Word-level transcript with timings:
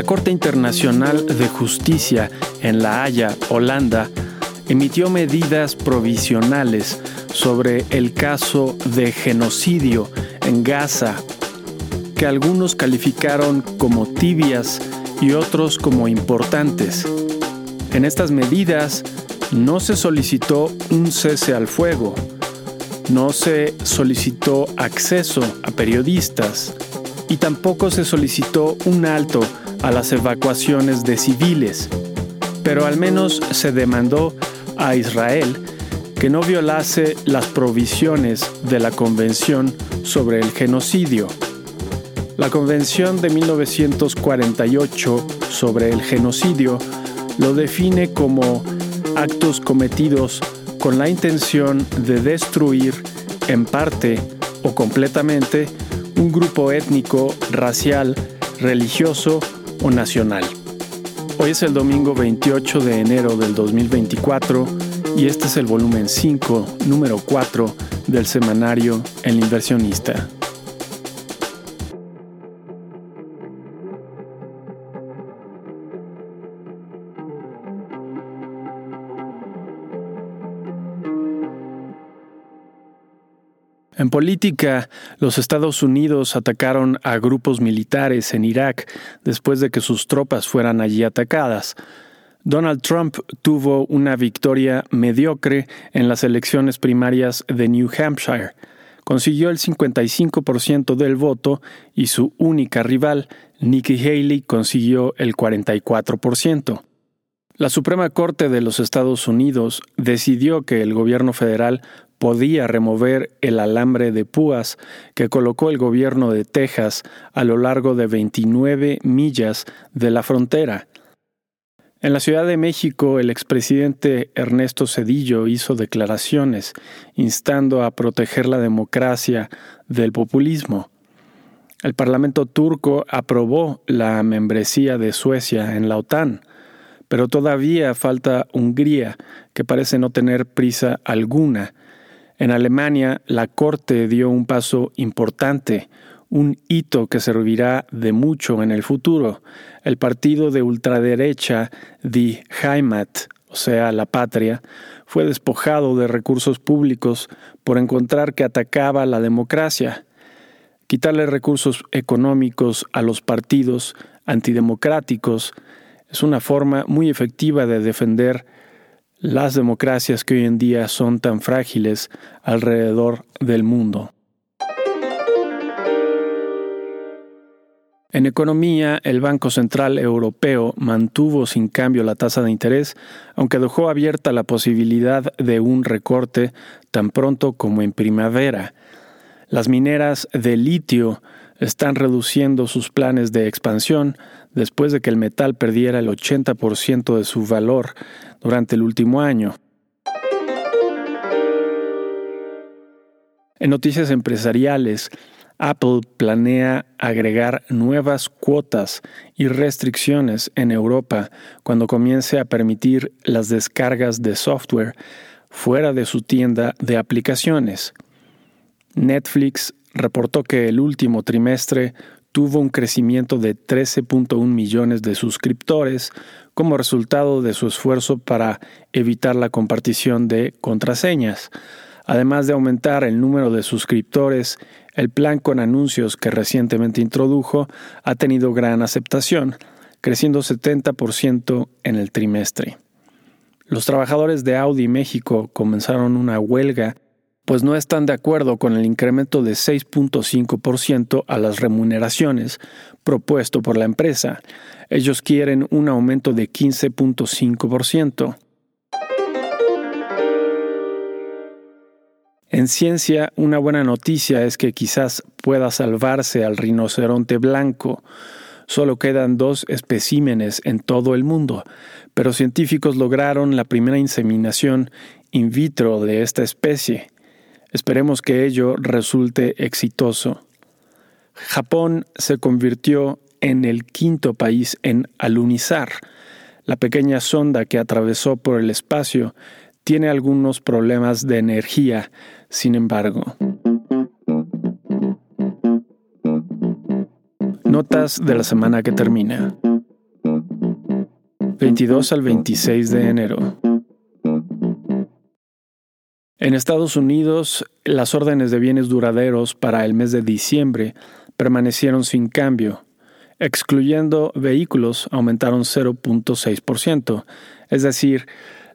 La 0.00 0.06
Corte 0.06 0.30
Internacional 0.30 1.26
de 1.26 1.46
Justicia 1.46 2.30
en 2.62 2.82
La 2.82 3.04
Haya, 3.04 3.36
Holanda, 3.50 4.08
emitió 4.66 5.10
medidas 5.10 5.76
provisionales 5.76 6.98
sobre 7.34 7.84
el 7.90 8.14
caso 8.14 8.78
de 8.96 9.12
genocidio 9.12 10.08
en 10.46 10.64
Gaza, 10.64 11.16
que 12.16 12.24
algunos 12.24 12.74
calificaron 12.74 13.60
como 13.76 14.06
tibias 14.06 14.80
y 15.20 15.32
otros 15.32 15.76
como 15.76 16.08
importantes. 16.08 17.06
En 17.92 18.06
estas 18.06 18.30
medidas 18.30 19.04
no 19.52 19.80
se 19.80 19.96
solicitó 19.96 20.72
un 20.88 21.12
cese 21.12 21.52
al 21.52 21.68
fuego, 21.68 22.14
no 23.10 23.34
se 23.34 23.74
solicitó 23.82 24.64
acceso 24.78 25.42
a 25.62 25.70
periodistas 25.70 26.72
y 27.28 27.36
tampoco 27.36 27.90
se 27.90 28.06
solicitó 28.06 28.78
un 28.86 29.04
alto 29.04 29.42
a 29.82 29.90
las 29.90 30.12
evacuaciones 30.12 31.04
de 31.04 31.16
civiles, 31.16 31.88
pero 32.62 32.86
al 32.86 32.96
menos 32.96 33.40
se 33.52 33.72
demandó 33.72 34.34
a 34.76 34.94
Israel 34.96 35.56
que 36.18 36.28
no 36.28 36.40
violase 36.42 37.16
las 37.24 37.46
provisiones 37.46 38.50
de 38.64 38.78
la 38.78 38.90
Convención 38.90 39.74
sobre 40.02 40.38
el 40.40 40.50
Genocidio. 40.52 41.28
La 42.36 42.50
Convención 42.50 43.20
de 43.20 43.30
1948 43.30 45.26
sobre 45.50 45.90
el 45.90 46.02
genocidio 46.02 46.78
lo 47.38 47.54
define 47.54 48.12
como 48.12 48.62
actos 49.16 49.60
cometidos 49.60 50.40
con 50.78 50.98
la 50.98 51.08
intención 51.08 51.86
de 51.98 52.20
destruir 52.20 52.94
en 53.48 53.64
parte 53.64 54.18
o 54.62 54.74
completamente 54.74 55.68
un 56.16 56.30
grupo 56.32 56.72
étnico, 56.72 57.34
racial, 57.50 58.14
religioso 58.58 59.40
o 59.82 59.90
nacional. 59.90 60.44
Hoy 61.38 61.50
es 61.50 61.62
el 61.62 61.72
domingo 61.72 62.14
28 62.14 62.80
de 62.80 63.00
enero 63.00 63.36
del 63.36 63.54
2024 63.54 64.66
y 65.16 65.26
este 65.26 65.46
es 65.46 65.56
el 65.56 65.66
volumen 65.66 66.08
5, 66.08 66.66
número 66.86 67.18
4 67.18 67.74
del 68.06 68.26
semanario 68.26 69.02
El 69.22 69.40
inversionista. 69.40 70.28
En 83.96 84.08
política, 84.08 84.88
los 85.18 85.38
Estados 85.38 85.82
Unidos 85.82 86.36
atacaron 86.36 86.98
a 87.02 87.18
grupos 87.18 87.60
militares 87.60 88.34
en 88.34 88.44
Irak 88.44 88.90
después 89.24 89.60
de 89.60 89.70
que 89.70 89.80
sus 89.80 90.06
tropas 90.06 90.46
fueran 90.46 90.80
allí 90.80 91.02
atacadas. 91.02 91.74
Donald 92.44 92.80
Trump 92.80 93.16
tuvo 93.42 93.86
una 93.86 94.16
victoria 94.16 94.84
mediocre 94.90 95.66
en 95.92 96.08
las 96.08 96.24
elecciones 96.24 96.78
primarias 96.78 97.44
de 97.48 97.68
New 97.68 97.90
Hampshire. 97.98 98.52
Consiguió 99.04 99.50
el 99.50 99.58
55% 99.58 100.94
del 100.94 101.16
voto 101.16 101.60
y 101.94 102.06
su 102.06 102.32
única 102.38 102.82
rival, 102.82 103.28
Nikki 103.58 103.98
Haley, 103.98 104.42
consiguió 104.42 105.14
el 105.18 105.34
44%. 105.34 106.82
La 107.60 107.68
Suprema 107.68 108.08
Corte 108.08 108.48
de 108.48 108.62
los 108.62 108.80
Estados 108.80 109.28
Unidos 109.28 109.82
decidió 109.98 110.62
que 110.62 110.80
el 110.80 110.94
gobierno 110.94 111.34
federal 111.34 111.82
podía 112.16 112.66
remover 112.66 113.36
el 113.42 113.60
alambre 113.60 114.12
de 114.12 114.24
púas 114.24 114.78
que 115.12 115.28
colocó 115.28 115.68
el 115.68 115.76
gobierno 115.76 116.30
de 116.30 116.46
Texas 116.46 117.02
a 117.34 117.44
lo 117.44 117.58
largo 117.58 117.94
de 117.94 118.06
29 118.06 119.00
millas 119.02 119.66
de 119.92 120.10
la 120.10 120.22
frontera. 120.22 120.88
En 122.00 122.14
la 122.14 122.20
Ciudad 122.20 122.46
de 122.46 122.56
México, 122.56 123.20
el 123.20 123.28
expresidente 123.28 124.30
Ernesto 124.34 124.86
Cedillo 124.86 125.46
hizo 125.46 125.74
declaraciones 125.74 126.72
instando 127.14 127.84
a 127.84 127.90
proteger 127.90 128.46
la 128.46 128.56
democracia 128.56 129.50
del 129.86 130.12
populismo. 130.12 130.90
El 131.82 131.92
Parlamento 131.92 132.46
turco 132.46 133.04
aprobó 133.06 133.82
la 133.86 134.22
membresía 134.22 134.96
de 134.96 135.12
Suecia 135.12 135.76
en 135.76 135.90
la 135.90 135.98
OTAN, 135.98 136.40
pero 137.10 137.26
todavía 137.26 137.92
falta 137.96 138.46
Hungría, 138.52 139.18
que 139.52 139.64
parece 139.64 139.98
no 139.98 140.10
tener 140.10 140.46
prisa 140.46 141.00
alguna 141.04 141.74
en 142.38 142.52
Alemania, 142.52 143.20
la 143.26 143.48
Corte 143.48 144.06
dio 144.06 144.30
un 144.30 144.46
paso 144.46 144.92
importante, 144.94 145.90
un 146.28 146.56
hito 146.68 147.08
que 147.08 147.18
servirá 147.18 147.84
de 147.90 148.12
mucho 148.12 148.62
en 148.62 148.70
el 148.70 148.84
futuro. 148.84 149.42
El 149.82 149.96
partido 149.96 150.52
de 150.52 150.62
ultraderecha 150.62 151.70
Die 152.04 152.44
Heimat, 152.62 153.26
o 153.48 153.56
sea, 153.56 153.90
la 153.90 154.06
patria, 154.06 154.62
fue 155.04 155.26
despojado 155.26 155.96
de 155.96 156.06
recursos 156.06 156.60
públicos 156.60 157.28
por 157.64 157.76
encontrar 157.76 158.34
que 158.34 158.44
atacaba 158.44 159.04
la 159.04 159.20
democracia. 159.20 160.06
Quitarle 160.86 161.26
recursos 161.26 161.82
económicos 161.90 162.86
a 162.92 163.02
los 163.02 163.20
partidos 163.20 163.96
antidemocráticos 164.24 165.52
es 166.10 166.22
una 166.22 166.40
forma 166.40 166.84
muy 166.86 167.08
efectiva 167.08 167.66
de 167.66 167.80
defender 167.80 168.44
las 169.18 169.54
democracias 169.54 170.24
que 170.24 170.34
hoy 170.34 170.44
en 170.44 170.58
día 170.58 170.88
son 170.88 171.20
tan 171.20 171.40
frágiles 171.40 172.10
alrededor 172.42 173.24
del 173.38 173.62
mundo. 173.62 174.12
En 178.12 178.26
economía, 178.26 178.98
el 179.04 179.20
Banco 179.20 179.50
Central 179.50 179.96
Europeo 179.96 180.74
mantuvo 180.76 181.46
sin 181.46 181.68
cambio 181.68 182.02
la 182.02 182.16
tasa 182.16 182.42
de 182.42 182.50
interés, 182.50 182.96
aunque 183.36 183.60
dejó 183.60 183.88
abierta 183.88 184.32
la 184.32 184.42
posibilidad 184.42 185.32
de 185.36 185.60
un 185.60 185.84
recorte 185.84 186.52
tan 186.90 187.10
pronto 187.10 187.52
como 187.52 187.82
en 187.82 187.92
primavera. 187.92 188.74
Las 189.48 189.68
mineras 189.68 190.26
de 190.32 190.56
litio 190.56 191.22
están 191.60 191.94
reduciendo 191.94 192.66
sus 192.66 192.90
planes 192.90 193.30
de 193.30 193.46
expansión 193.46 194.16
después 194.54 194.92
de 194.92 195.00
que 195.00 195.10
el 195.10 195.16
metal 195.16 195.54
perdiera 195.54 195.98
el 195.98 196.08
80% 196.08 197.16
de 197.16 197.24
su 197.24 197.46
valor 197.46 197.94
durante 198.40 198.76
el 198.76 198.82
último 198.82 199.20
año. 199.20 199.54
En 203.58 203.70
noticias 203.70 204.10
empresariales, 204.10 205.10
Apple 205.58 206.00
planea 206.16 206.86
agregar 206.98 207.64
nuevas 207.68 208.30
cuotas 208.30 209.02
y 209.36 209.48
restricciones 209.48 210.50
en 210.54 210.70
Europa 210.70 211.30
cuando 211.62 211.86
comience 211.86 212.38
a 212.38 212.46
permitir 212.46 213.12
las 213.24 213.50
descargas 213.50 214.22
de 214.22 214.36
software 214.36 214.94
fuera 215.50 215.92
de 215.92 216.06
su 216.06 216.22
tienda 216.22 216.74
de 216.78 216.96
aplicaciones. 216.96 217.92
Netflix 218.94 219.74
reportó 219.92 220.42
que 220.42 220.68
el 220.68 220.80
último 220.80 221.22
trimestre 221.22 221.92
tuvo 222.32 222.60
un 222.60 222.68
crecimiento 222.68 223.38
de 223.38 223.56
13.1 223.56 224.44
millones 224.46 225.02
de 225.02 225.14
suscriptores 225.14 226.12
como 226.54 226.76
resultado 226.76 227.42
de 227.42 227.54
su 227.54 227.66
esfuerzo 227.66 228.18
para 228.18 228.60
evitar 228.92 229.36
la 229.36 229.48
compartición 229.48 230.28
de 230.28 230.54
contraseñas. 230.60 231.50
Además 232.06 232.46
de 232.46 232.52
aumentar 232.52 233.04
el 233.04 233.20
número 233.20 233.50
de 233.50 233.62
suscriptores, 233.62 234.58
el 234.94 235.10
plan 235.10 235.38
con 235.38 235.60
anuncios 235.60 236.16
que 236.16 236.30
recientemente 236.30 237.00
introdujo 237.00 237.68
ha 238.02 238.14
tenido 238.14 238.52
gran 238.52 238.82
aceptación, 238.82 239.56
creciendo 240.00 240.40
70% 240.40 241.68
en 241.84 241.96
el 241.96 242.10
trimestre. 242.10 242.78
Los 243.66 243.86
trabajadores 243.86 244.42
de 244.42 244.56
Audi 244.56 244.88
México 244.88 245.48
comenzaron 245.52 246.16
una 246.16 246.40
huelga 246.40 246.96
pues 247.44 247.62
no 247.62 247.74
están 247.76 248.06
de 248.06 248.12
acuerdo 248.12 248.56
con 248.56 248.76
el 248.76 248.86
incremento 248.86 249.42
de 249.42 249.52
6.5% 249.52 251.24
a 251.26 251.38
las 251.38 251.60
remuneraciones 251.60 252.60
propuesto 253.02 253.62
por 253.62 253.76
la 253.76 253.84
empresa. 253.84 254.40
Ellos 254.88 255.22
quieren 255.22 255.66
un 255.70 255.88
aumento 255.88 256.32
de 256.32 256.50
15.5%. 256.50 258.36
En 262.52 262.66
ciencia, 262.66 263.32
una 263.36 263.58
buena 263.58 263.84
noticia 263.84 264.44
es 264.44 264.58
que 264.58 264.72
quizás 264.72 265.22
pueda 265.40 265.70
salvarse 265.70 266.44
al 266.44 266.56
rinoceronte 266.56 267.38
blanco. 267.38 268.02
Solo 268.66 268.96
quedan 268.96 269.36
dos 269.36 269.64
especímenes 269.68 270.60
en 270.64 270.80
todo 270.80 271.14
el 271.14 271.22
mundo, 271.22 271.62
pero 272.12 272.32
científicos 272.32 272.96
lograron 272.96 273.54
la 273.54 273.64
primera 273.64 273.98
inseminación 273.98 274.90
in 275.30 275.50
vitro 275.50 276.00
de 276.00 276.22
esta 276.22 276.42
especie. 276.42 277.08
Esperemos 277.72 278.22
que 278.22 278.44
ello 278.44 278.76
resulte 278.76 279.64
exitoso. 279.64 280.42
Japón 281.34 282.04
se 282.16 282.38
convirtió 282.38 283.18
en 283.40 283.64
el 283.64 283.84
quinto 283.84 284.34
país 284.34 284.76
en 284.82 285.06
alunizar. 285.18 285.90
La 286.64 286.76
pequeña 286.76 287.20
sonda 287.20 287.64
que 287.64 287.78
atravesó 287.78 288.36
por 288.36 288.60
el 288.60 288.70
espacio 288.70 289.34
tiene 289.84 290.08
algunos 290.08 290.60
problemas 290.60 291.26
de 291.26 291.38
energía, 291.38 292.10
sin 292.48 292.74
embargo. 292.74 293.36
Notas 297.64 298.20
de 298.22 298.34
la 298.34 298.44
semana 298.44 298.82
que 298.82 298.92
termina. 298.92 299.54
22 301.58 302.12
al 302.12 302.22
26 302.22 302.90
de 302.90 303.08
enero. 303.08 303.69
En 306.42 306.54
Estados 306.54 306.96
Unidos, 306.96 307.66
las 307.84 308.14
órdenes 308.14 308.50
de 308.50 308.58
bienes 308.58 308.88
duraderos 308.88 309.54
para 309.54 309.84
el 309.84 309.92
mes 309.92 310.10
de 310.10 310.22
diciembre 310.22 310.94
permanecieron 311.36 312.02
sin 312.02 312.28
cambio. 312.28 312.86
Excluyendo 313.38 314.32
vehículos, 314.34 315.06
aumentaron 315.10 315.64
0.6%, 315.64 317.24
es 317.68 317.82
decir, 317.82 318.26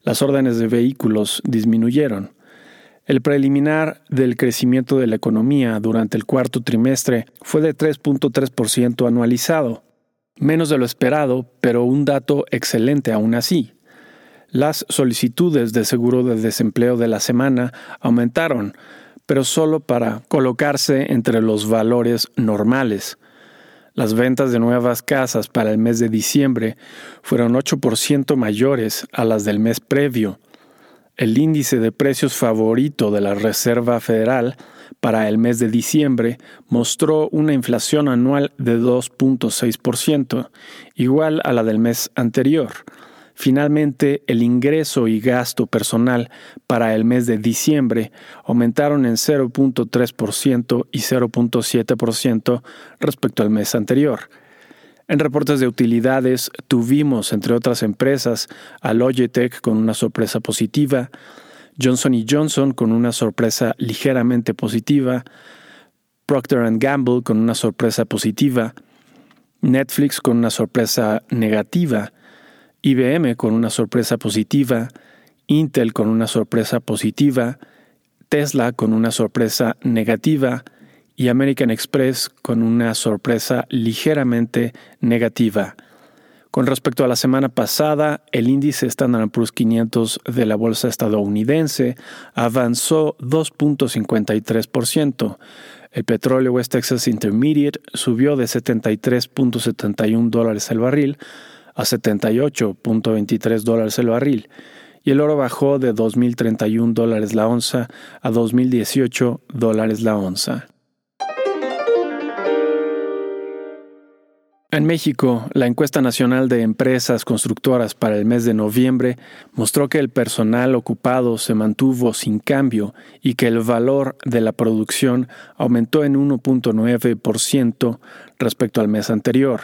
las 0.03 0.21
órdenes 0.21 0.59
de 0.59 0.67
vehículos 0.67 1.41
disminuyeron. 1.43 2.35
El 3.07 3.21
preliminar 3.21 4.03
del 4.09 4.37
crecimiento 4.37 4.99
de 4.99 5.07
la 5.07 5.15
economía 5.15 5.79
durante 5.79 6.17
el 6.17 6.25
cuarto 6.25 6.61
trimestre 6.61 7.25
fue 7.41 7.61
de 7.61 7.75
3.3% 7.75 9.07
anualizado, 9.07 9.83
menos 10.35 10.69
de 10.69 10.77
lo 10.77 10.85
esperado, 10.85 11.51
pero 11.61 11.83
un 11.83 12.05
dato 12.05 12.45
excelente 12.51 13.11
aún 13.11 13.33
así. 13.33 13.74
Las 14.55 14.85
solicitudes 14.87 15.73
de 15.73 15.83
seguro 15.83 16.23
de 16.23 16.37
desempleo 16.37 16.95
de 16.95 17.09
la 17.09 17.19
semana 17.19 17.73
aumentaron, 17.99 18.77
pero 19.25 19.43
solo 19.43 19.81
para 19.81 20.21
colocarse 20.29 21.11
entre 21.11 21.41
los 21.41 21.67
valores 21.67 22.31
normales. 22.37 23.17
Las 23.95 24.13
ventas 24.13 24.53
de 24.53 24.59
nuevas 24.59 25.01
casas 25.01 25.49
para 25.49 25.71
el 25.71 25.77
mes 25.77 25.99
de 25.99 26.07
diciembre 26.07 26.77
fueron 27.21 27.55
8% 27.55 28.37
mayores 28.37 29.05
a 29.11 29.25
las 29.25 29.43
del 29.43 29.59
mes 29.59 29.81
previo. 29.81 30.39
El 31.17 31.37
índice 31.37 31.79
de 31.79 31.91
precios 31.91 32.33
favorito 32.37 33.11
de 33.11 33.19
la 33.19 33.35
Reserva 33.35 33.99
Federal 33.99 34.55
para 35.01 35.27
el 35.27 35.37
mes 35.37 35.59
de 35.59 35.67
diciembre 35.67 36.37
mostró 36.69 37.27
una 37.33 37.51
inflación 37.51 38.07
anual 38.07 38.53
de 38.57 38.79
2.6%, 38.79 40.49
igual 40.95 41.41
a 41.43 41.51
la 41.51 41.65
del 41.65 41.79
mes 41.79 42.09
anterior. 42.15 42.71
Finalmente, 43.35 44.23
el 44.27 44.41
ingreso 44.41 45.09
y 45.09 45.19
gasto 45.19 45.67
personal 45.67 46.31
para 46.67 46.95
el 46.95 47.03
mes 47.03 47.25
de 47.27 47.37
diciembre 47.37 48.13
aumentaron 48.45 49.05
en 49.05 49.15
0.3% 49.15 50.87
y 50.91 50.99
0.7% 50.99 52.63
respecto 52.99 53.43
al 53.43 53.49
mes 53.49 53.75
anterior. 53.75 54.29
En 55.09 55.19
reportes 55.19 55.59
de 55.59 55.67
utilidades 55.67 56.49
tuvimos, 56.69 57.33
entre 57.33 57.53
otras 57.53 57.83
empresas, 57.83 58.47
a 58.81 58.93
Logitech 58.93 59.59
con 59.59 59.77
una 59.77 59.93
sorpresa 59.93 60.39
positiva, 60.39 61.11
Johnson 61.79 62.13
Johnson 62.27 62.71
con 62.71 62.93
una 62.93 63.11
sorpresa 63.11 63.75
ligeramente 63.77 64.53
positiva, 64.53 65.25
Procter⁇ 66.25 66.59
Gamble 66.79 67.21
con 67.21 67.37
una 67.37 67.53
sorpresa 67.53 68.05
positiva, 68.05 68.73
Netflix 69.61 70.21
con 70.21 70.37
una 70.37 70.49
sorpresa 70.49 71.21
negativa, 71.29 72.13
IBM 72.85 73.35
con 73.35 73.53
una 73.53 73.69
sorpresa 73.71 74.17
positiva, 74.17 74.87
Intel 75.47 75.91
con 75.91 76.07
una 76.07 76.27
sorpresa 76.27 76.79
positiva, 76.79 77.57
Tesla 78.29 78.71
con 78.73 78.93
una 78.93 79.09
sorpresa 79.09 79.75
negativa 79.81 80.63
y 81.15 81.29
American 81.29 81.71
Express 81.71 82.29
con 82.29 82.61
una 82.61 82.93
sorpresa 82.93 83.65
ligeramente 83.69 84.73
negativa. 84.99 85.75
Con 86.51 86.67
respecto 86.67 87.03
a 87.03 87.07
la 87.07 87.15
semana 87.15 87.49
pasada, 87.49 88.21
el 88.31 88.49
índice 88.49 88.85
Standard 88.85 89.31
Poor's 89.31 89.51
500 89.51 90.19
de 90.31 90.45
la 90.45 90.55
bolsa 90.55 90.87
estadounidense 90.87 91.95
avanzó 92.35 93.17
2.53%. 93.17 95.39
El 95.91 96.03
petróleo 96.03 96.53
West 96.53 96.73
Texas 96.73 97.07
Intermediate 97.07 97.79
subió 97.95 98.35
de 98.35 98.45
73.71 98.45 100.29
dólares 100.29 100.69
el 100.69 100.77
barril 100.77 101.17
a 101.75 101.83
78.23 101.83 103.61
dólares 103.61 103.99
el 103.99 104.09
barril 104.09 104.49
y 105.03 105.11
el 105.11 105.21
oro 105.21 105.37
bajó 105.37 105.77
de 105.77 105.93
2.031 105.93 106.93
dólares 106.93 107.35
la 107.35 107.47
onza 107.47 107.89
a 108.21 108.31
2.018 108.31 109.39
dólares 109.53 110.01
la 110.01 110.17
onza. 110.17 110.67
En 114.75 114.83
México, 114.85 115.47
la 115.53 115.67
encuesta 115.67 116.01
nacional 116.01 116.49
de 116.49 116.61
empresas 116.61 117.23
constructoras 117.23 117.95
para 117.95 118.17
el 118.17 118.25
mes 118.25 118.43
de 118.43 118.53
noviembre 118.53 119.15
mostró 119.53 119.87
que 119.87 119.99
el 119.99 120.09
personal 120.09 120.75
ocupado 120.75 121.37
se 121.37 121.53
mantuvo 121.53 122.13
sin 122.13 122.39
cambio 122.39 122.93
y 123.21 123.35
que 123.35 123.47
el 123.47 123.59
valor 123.59 124.17
de 124.25 124.41
la 124.41 124.51
producción 124.51 125.29
aumentó 125.55 126.03
en 126.03 126.15
1.9% 126.15 127.99
respecto 128.37 128.81
al 128.81 128.89
mes 128.89 129.09
anterior. 129.09 129.61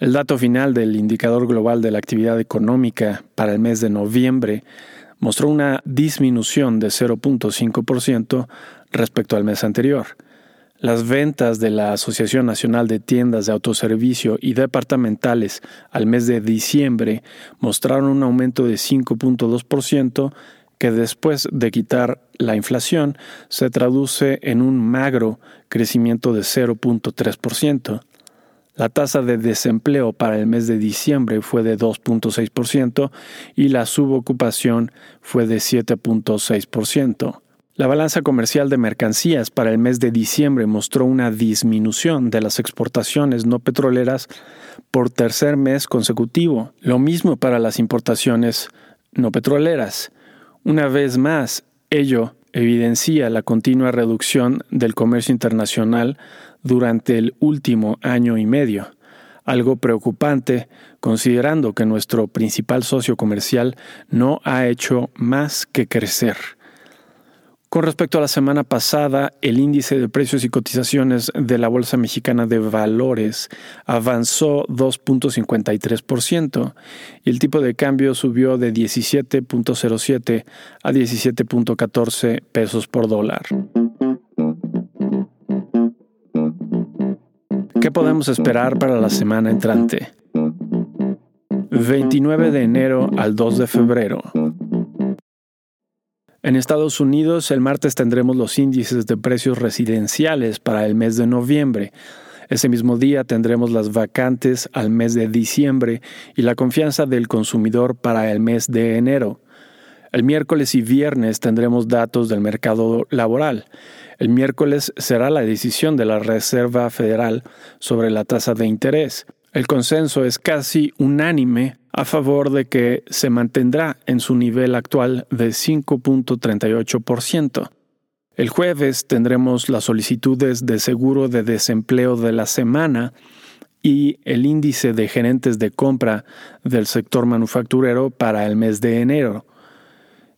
El 0.00 0.12
dato 0.12 0.36
final 0.38 0.74
del 0.74 0.96
indicador 0.96 1.46
global 1.46 1.80
de 1.80 1.92
la 1.92 1.98
actividad 1.98 2.40
económica 2.40 3.22
para 3.36 3.52
el 3.52 3.60
mes 3.60 3.80
de 3.80 3.90
noviembre 3.90 4.64
mostró 5.20 5.48
una 5.48 5.82
disminución 5.84 6.80
de 6.80 6.88
0.5% 6.88 8.48
respecto 8.90 9.36
al 9.36 9.44
mes 9.44 9.62
anterior. 9.62 10.06
Las 10.80 11.06
ventas 11.06 11.60
de 11.60 11.70
la 11.70 11.92
Asociación 11.92 12.44
Nacional 12.44 12.88
de 12.88 12.98
Tiendas 12.98 13.46
de 13.46 13.52
Autoservicio 13.52 14.36
y 14.40 14.54
Departamentales 14.54 15.62
al 15.92 16.06
mes 16.06 16.26
de 16.26 16.40
diciembre 16.40 17.22
mostraron 17.60 18.06
un 18.06 18.24
aumento 18.24 18.66
de 18.66 18.74
5.2% 18.74 20.34
que 20.78 20.90
después 20.90 21.48
de 21.52 21.70
quitar 21.70 22.20
la 22.36 22.56
inflación 22.56 23.16
se 23.48 23.70
traduce 23.70 24.40
en 24.42 24.60
un 24.60 24.76
magro 24.76 25.38
crecimiento 25.68 26.32
de 26.32 26.40
0.3%. 26.40 28.00
La 28.76 28.88
tasa 28.88 29.22
de 29.22 29.36
desempleo 29.38 30.12
para 30.12 30.36
el 30.38 30.48
mes 30.48 30.66
de 30.66 30.78
diciembre 30.78 31.42
fue 31.42 31.62
de 31.62 31.78
2.6% 31.78 33.12
y 33.54 33.68
la 33.68 33.86
subocupación 33.86 34.90
fue 35.20 35.46
de 35.46 35.56
7.6%. 35.56 37.40
La 37.76 37.86
balanza 37.86 38.22
comercial 38.22 38.70
de 38.70 38.76
mercancías 38.76 39.50
para 39.50 39.70
el 39.70 39.78
mes 39.78 40.00
de 40.00 40.10
diciembre 40.10 40.66
mostró 40.66 41.04
una 41.04 41.30
disminución 41.30 42.30
de 42.30 42.40
las 42.40 42.58
exportaciones 42.58 43.46
no 43.46 43.60
petroleras 43.60 44.28
por 44.90 45.10
tercer 45.10 45.56
mes 45.56 45.86
consecutivo. 45.86 46.72
Lo 46.80 46.98
mismo 46.98 47.36
para 47.36 47.60
las 47.60 47.78
importaciones 47.78 48.68
no 49.12 49.30
petroleras. 49.30 50.10
Una 50.64 50.88
vez 50.88 51.16
más, 51.18 51.64
ello 51.90 52.34
evidencia 52.52 53.30
la 53.30 53.42
continua 53.42 53.90
reducción 53.90 54.62
del 54.70 54.94
comercio 54.94 55.32
internacional 55.32 56.18
durante 56.64 57.16
el 57.16 57.36
último 57.38 57.98
año 58.02 58.36
y 58.36 58.46
medio, 58.46 58.90
algo 59.44 59.76
preocupante 59.76 60.68
considerando 60.98 61.74
que 61.74 61.86
nuestro 61.86 62.26
principal 62.26 62.82
socio 62.82 63.16
comercial 63.16 63.76
no 64.08 64.40
ha 64.42 64.66
hecho 64.66 65.10
más 65.14 65.66
que 65.66 65.86
crecer. 65.86 66.36
Con 67.74 67.82
respecto 67.82 68.18
a 68.18 68.20
la 68.20 68.28
semana 68.28 68.62
pasada, 68.62 69.32
el 69.42 69.58
índice 69.58 69.98
de 69.98 70.08
precios 70.08 70.44
y 70.44 70.48
cotizaciones 70.48 71.32
de 71.34 71.58
la 71.58 71.66
Bolsa 71.66 71.96
Mexicana 71.96 72.46
de 72.46 72.60
Valores 72.60 73.48
avanzó 73.84 74.64
2.53% 74.68 76.72
y 77.24 77.30
el 77.30 77.40
tipo 77.40 77.60
de 77.60 77.74
cambio 77.74 78.14
subió 78.14 78.58
de 78.58 78.72
17.07 78.72 80.44
a 80.84 80.92
17.14 80.92 82.42
pesos 82.52 82.86
por 82.86 83.08
dólar. 83.08 83.42
¿Qué 87.84 87.92
podemos 87.92 88.28
esperar 88.28 88.78
para 88.78 88.98
la 88.98 89.10
semana 89.10 89.50
entrante? 89.50 90.08
29 91.70 92.50
de 92.50 92.62
enero 92.62 93.10
al 93.18 93.36
2 93.36 93.58
de 93.58 93.66
febrero. 93.66 94.22
En 96.42 96.56
Estados 96.56 96.98
Unidos, 96.98 97.50
el 97.50 97.60
martes 97.60 97.94
tendremos 97.94 98.36
los 98.36 98.58
índices 98.58 99.04
de 99.04 99.18
precios 99.18 99.58
residenciales 99.58 100.60
para 100.60 100.86
el 100.86 100.94
mes 100.94 101.18
de 101.18 101.26
noviembre. 101.26 101.92
Ese 102.48 102.70
mismo 102.70 102.96
día 102.96 103.24
tendremos 103.24 103.70
las 103.70 103.92
vacantes 103.92 104.70
al 104.72 104.88
mes 104.88 105.12
de 105.12 105.28
diciembre 105.28 106.00
y 106.34 106.40
la 106.40 106.54
confianza 106.54 107.04
del 107.04 107.28
consumidor 107.28 107.96
para 107.96 108.32
el 108.32 108.40
mes 108.40 108.66
de 108.66 108.96
enero. 108.96 109.42
El 110.14 110.22
miércoles 110.22 110.74
y 110.76 110.80
viernes 110.80 111.40
tendremos 111.40 111.88
datos 111.88 112.28
del 112.28 112.40
mercado 112.40 113.04
laboral. 113.10 113.64
El 114.20 114.28
miércoles 114.28 114.92
será 114.96 115.28
la 115.28 115.40
decisión 115.40 115.96
de 115.96 116.04
la 116.04 116.20
Reserva 116.20 116.88
Federal 116.90 117.42
sobre 117.80 118.12
la 118.12 118.24
tasa 118.24 118.54
de 118.54 118.64
interés. 118.64 119.26
El 119.52 119.66
consenso 119.66 120.24
es 120.24 120.38
casi 120.38 120.92
unánime 120.98 121.78
a 121.90 122.04
favor 122.04 122.50
de 122.50 122.66
que 122.66 123.02
se 123.08 123.28
mantendrá 123.28 123.96
en 124.06 124.20
su 124.20 124.36
nivel 124.36 124.76
actual 124.76 125.26
de 125.32 125.48
5.38%. 125.48 127.70
El 128.36 128.48
jueves 128.50 129.08
tendremos 129.08 129.68
las 129.68 129.82
solicitudes 129.82 130.64
de 130.64 130.78
seguro 130.78 131.26
de 131.26 131.42
desempleo 131.42 132.14
de 132.14 132.30
la 132.30 132.46
semana 132.46 133.14
y 133.82 134.20
el 134.24 134.46
índice 134.46 134.92
de 134.92 135.08
gerentes 135.08 135.58
de 135.58 135.72
compra 135.72 136.24
del 136.62 136.86
sector 136.86 137.26
manufacturero 137.26 138.10
para 138.10 138.46
el 138.46 138.54
mes 138.54 138.80
de 138.80 139.00
enero. 139.00 139.44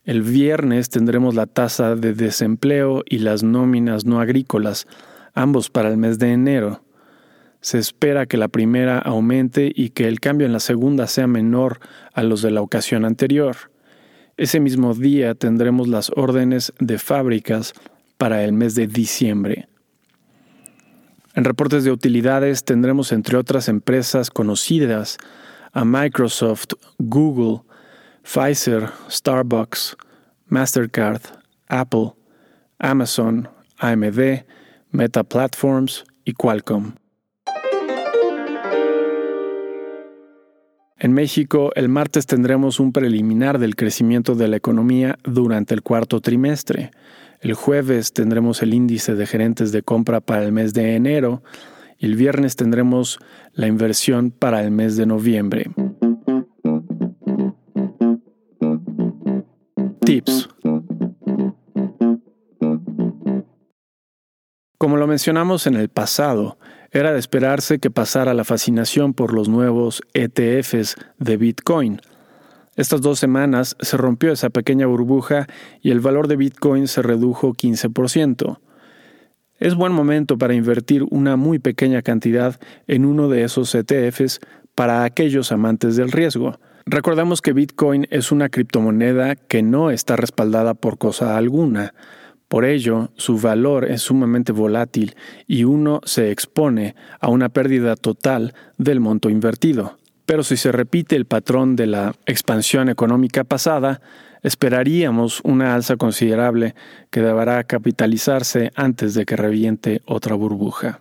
El 0.07 0.23
viernes 0.23 0.89
tendremos 0.89 1.35
la 1.35 1.47
tasa 1.47 1.97
de 1.97 2.15
desempleo 2.15 3.03
y 3.11 3.19
las 3.19 3.43
nóminas 3.43 4.05
no 4.05 4.21
agrícolas, 4.21 4.87
ambos 5.35 5.69
para 5.69 5.89
el 5.89 5.97
mes 5.97 6.21
de 6.21 6.31
enero. 6.31 6.83
se 7.61 7.79
espera 7.79 8.27
que 8.27 8.37
la 8.37 8.47
primera 8.47 8.99
aumente 9.01 9.73
y 9.75 9.91
que 9.91 10.07
el 10.07 10.21
cambio 10.21 10.47
en 10.47 10.53
la 10.53 10.61
segunda 10.61 11.09
sea 11.09 11.27
menor 11.27 11.81
a 12.15 12.23
los 12.23 12.41
de 12.41 12.53
la 12.53 12.61
ocasión 12.61 13.05
anterior. 13.05 13.57
Ese 14.37 14.61
mismo 14.61 14.95
día 14.95 15.35
tendremos 15.35 15.89
las 15.89 16.13
órdenes 16.15 16.73
de 16.79 16.99
fábricas 16.99 17.75
para 18.17 18.45
el 18.45 18.53
mes 18.53 18.77
de 18.77 18.87
diciembre. 18.87 19.69
En 21.35 21.43
reportes 21.43 21.83
de 21.83 21.91
utilidades 21.91 22.65
tendremos 22.65 23.11
entre 23.11 23.37
otras 23.37 23.69
empresas 23.69 24.31
conocidas 24.31 25.19
a 25.73 25.85
Microsoft, 25.85 26.75
Google, 26.99 27.63
Pfizer, 28.27 28.91
Starbucks, 29.09 29.97
Mastercard, 30.49 31.23
Apple, 31.69 32.15
Amazon, 32.81 33.49
AMD, 33.79 34.45
Meta 34.91 35.23
Platforms 35.23 36.05
y 36.25 36.33
Qualcomm. 36.33 36.97
En 40.99 41.13
México, 41.13 41.71
el 41.77 41.89
martes 41.89 42.27
tendremos 42.27 42.81
un 42.81 42.93
preliminar 42.93 43.61
del 43.61 43.77
crecimiento 43.77 44.35
de 44.35 44.49
la 44.49 44.57
economía 44.57 45.19
durante 45.23 45.75
el 45.75 45.83
cuarto 45.83 46.21
trimestre. 46.21 46.91
El 47.41 47.55
jueves 47.55 48.13
tendremos 48.13 48.61
el 48.61 48.75
índice 48.75 49.15
de 49.15 49.27
gerentes 49.27 49.71
de 49.71 49.83
compra 49.83 50.21
para 50.21 50.43
el 50.43 50.51
mes 50.51 50.75
de 50.75 50.97
enero 50.97 51.45
y 51.97 52.07
el 52.07 52.17
viernes 52.17 52.57
tendremos 52.57 53.21
la 53.53 53.69
inversión 53.69 54.33
para 54.33 54.63
el 54.63 54.73
mes 54.73 54.97
de 54.97 55.07
noviembre. 55.07 55.71
Tips. 60.07 60.49
Como 64.79 64.97
lo 64.99 65.09
mencionamos 65.09 65.67
en 65.67 65.75
el 65.75 65.89
pasado, 65.89 66.59
era 66.93 67.13
de 67.13 67.19
esperarse 67.19 67.81
que 67.81 67.91
pasara 67.91 68.33
la 68.33 68.45
fascinación 68.45 69.15
por 69.15 69.35
los 69.35 69.49
nuevos 69.49 70.03
ETFs 70.15 70.95
de 71.19 71.37
Bitcoin. 71.37 72.01
Estas 72.77 73.01
dos 73.01 73.19
semanas 73.19 73.77
se 73.81 73.97
rompió 73.97 74.31
esa 74.31 74.51
pequeña 74.51 74.87
burbuja 74.87 75.49
y 75.83 75.91
el 75.91 75.99
valor 75.99 76.29
de 76.29 76.37
Bitcoin 76.37 76.87
se 76.87 77.03
redujo 77.03 77.53
15%. 77.53 78.61
Es 79.59 79.75
buen 79.75 79.93
momento 79.93 80.39
para 80.39 80.55
invertir 80.55 81.03
una 81.11 81.35
muy 81.35 81.59
pequeña 81.59 82.03
cantidad 82.03 82.61
en 82.87 83.07
uno 83.07 83.29
de 83.29 83.43
esos 83.43 83.75
ETFs 83.75 84.39
para 84.77 85.03
aquellos 85.03 85.51
amantes 85.51 85.97
del 85.97 86.13
riesgo. 86.13 86.61
Recordemos 86.89 87.43
que 87.43 87.53
Bitcoin 87.53 88.07
es 88.11 88.31
una 88.31 88.49
criptomoneda 88.49 89.35
que 89.35 89.61
no 89.61 89.91
está 89.91 90.15
respaldada 90.15 90.75
por 90.75 90.99
cosa 90.99 91.37
alguna. 91.37 91.95
Por 92.47 92.65
ello, 92.65 93.11
su 93.17 93.41
valor 93.41 93.91
es 93.91 94.03
sumamente 94.03 94.53
volátil 94.53 95.17
y 95.49 95.65
uno 95.65 96.01
se 96.05 96.31
expone 96.31 96.95
a 97.19 97.29
una 97.29 97.49
pérdida 97.49 97.97
total 97.97 98.55
del 98.79 99.01
monto 99.01 99.31
invertido. 99.31 99.99
Pero 100.27 100.45
si 100.45 100.57
se 100.57 100.71
repite 100.71 101.17
el 101.17 101.25
patrón 101.25 101.75
de 101.75 101.89
la 101.89 102.15
expansión 102.25 102.89
económica 102.89 103.43
pasada, 103.43 104.01
esperaríamos 104.45 105.41
una 105.43 105.75
alza 105.75 105.97
considerable 105.97 106.77
que 107.11 107.21
deberá 107.21 107.65
capitalizarse 107.65 108.71
antes 108.77 109.15
de 109.15 109.25
que 109.25 109.35
reviente 109.35 110.03
otra 110.05 110.37
burbuja. 110.37 111.01